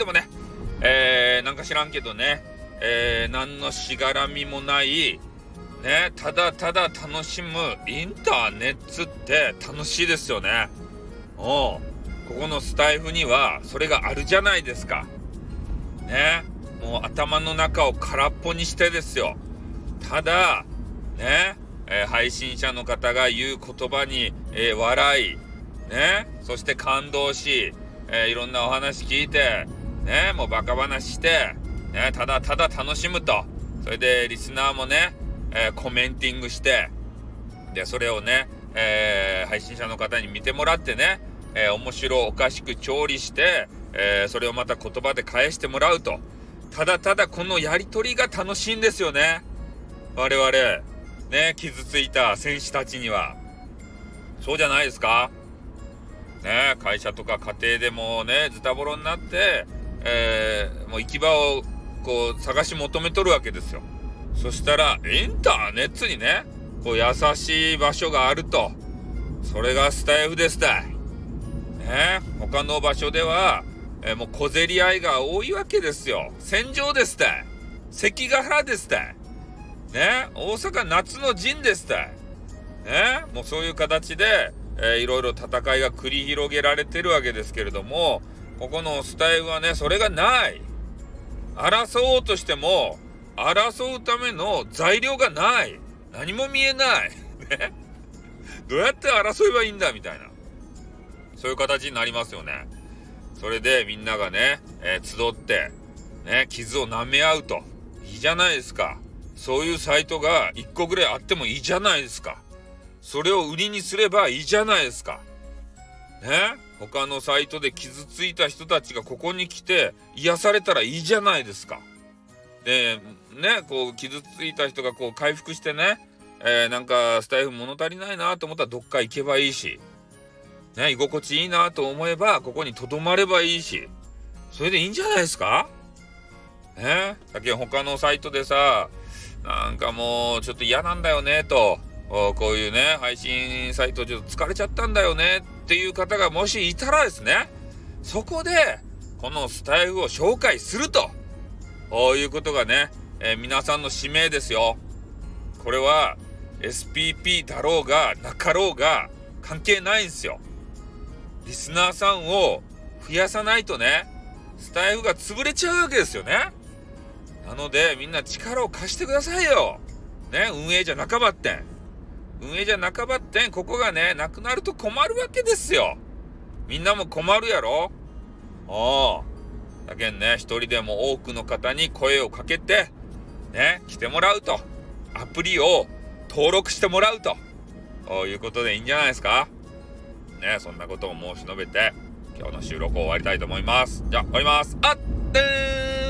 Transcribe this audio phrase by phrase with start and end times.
[0.00, 0.26] でもね、
[0.80, 2.42] えー、なんか知らんけどね、
[2.80, 5.20] えー、何のしがらみもない、
[5.82, 7.50] ね、ただただ楽しむ
[7.86, 10.70] インターネットって楽しいですよね。
[11.36, 11.80] おう
[12.28, 15.06] ここのスタイフにはそれがあるじゃないですか。
[16.06, 16.44] ね。
[16.80, 19.36] もう頭の中を空っぽにしてですよ。
[20.08, 20.64] ただ、
[21.18, 21.58] ね、
[21.88, 25.36] えー、配信者の方が言う言葉に、えー、笑い、
[25.90, 27.74] ね、そして感動し、
[28.08, 29.66] えー、いろんなお話聞いて、
[30.04, 31.54] ね、もうバカ話して、
[31.92, 33.44] ね、ただただ楽しむと。
[33.84, 35.14] それでリスナーもね、
[35.52, 36.90] えコメンティングして、
[37.74, 41.20] で、それをね、え配信者の方に見てもらってね、
[41.54, 46.20] え面白おかしく調理して、えそれをまた言葉で返してもらうと。
[46.70, 49.42] ただただこのやりとりが楽しいんですよね。
[50.14, 50.50] 我々、
[51.30, 53.36] ね、傷ついた選手たちには。
[54.40, 55.30] そうじゃないですか
[56.42, 59.66] ね、会社とか家庭でもね、ズタボロになって、
[60.04, 61.62] えー、もう行き場を
[62.04, 63.82] こう探し求めとるわけですよ。
[64.34, 66.44] そしたら、インターネットにね、
[66.82, 68.72] こう優しい場所があると。
[69.42, 70.86] それがスタイフですたい。
[71.78, 73.64] ね、他の場所では、
[74.02, 76.32] えー、もう小競り合いが多いわけですよ。
[76.38, 77.44] 戦場ですたい。
[77.90, 79.16] 関ヶ原ですたい。
[79.92, 82.12] ね、大阪夏の陣ですたい。
[82.84, 88.22] ね、もうそういう形で、えー、いろいろ戦いが繰り広げられてるわけですけれども、
[88.60, 90.60] ここのスタイルはね、それがない。
[91.56, 92.98] 争おうとしても、
[93.34, 95.80] 争うための材料がない。
[96.12, 97.10] 何も見えない。
[97.48, 97.72] ね。
[98.68, 100.26] どうやって争えばいいんだみたいな。
[101.36, 102.68] そういう形になりますよね。
[103.40, 105.72] それでみんながね、えー、集って、
[106.26, 107.62] ね、傷を舐め合うと。
[108.04, 108.98] いいじゃないですか。
[109.36, 112.36] そういうサイトが1個ぐらいあってもいいじゃないですか。
[113.00, 115.18] それを売りにすればいいじゃないですか。
[116.22, 116.56] ね。
[116.78, 121.80] 他のサイトで傷ついた人たちがここに来て癒されたらいいじゃないですか。
[122.64, 123.00] で、
[123.32, 125.98] ね、こう傷ついた人がこう回復してね、
[126.40, 129.78] えー、なんかスタイフ物足りないなと思ったらどっか行けばいいし、
[130.76, 133.88] ね、居心地いいなと思えばここに留まればいいし、
[134.52, 135.68] それでいいんじゃないですか？
[136.76, 138.88] ね、だけ他のサイトでさ、
[139.44, 141.78] なんかもうちょっと嫌なんだよねと、
[142.10, 147.48] こういうね、配信サイトちょっと疲れちゃったんだよねっていう方がもしいたらですね、
[148.02, 148.80] そこで、
[149.18, 151.10] このスタイルを紹介すると、
[152.16, 152.90] いうことがね、
[153.20, 154.76] えー、皆さんの使命ですよ。
[155.62, 156.16] これは、
[156.60, 159.08] SPP だろうが、なかろうが、
[159.40, 160.40] 関係ないんですよ。
[161.46, 162.62] リスナーさんを
[163.08, 164.06] 増やさないとね、
[164.58, 166.52] スタイフが潰れちゃうわけですよね。
[167.46, 169.78] なので、みんな力を貸してくださいよ。
[170.32, 171.60] ね、運営じゃ仲間って。
[172.42, 175.96] 運営じゃ半ばってん、ここがね、なくなると困るわけですよ。
[176.68, 177.90] みんなも困るやろ？
[178.68, 179.88] ああ。
[179.88, 182.90] だけんね、一人でも多くの方に声をかけて、
[183.52, 184.60] ね、来てもらうと。
[185.12, 185.86] アプリを
[186.28, 187.36] 登録してもらうと。
[188.06, 189.48] こういうことでいいんじゃないですか？
[190.40, 191.92] ね、そんなことを申し述べて、
[192.38, 194.04] 今日の収録を終わりたいと思います。
[194.08, 194.78] じゃあ、終わります。
[194.82, 194.96] あっ
[195.32, 196.09] てー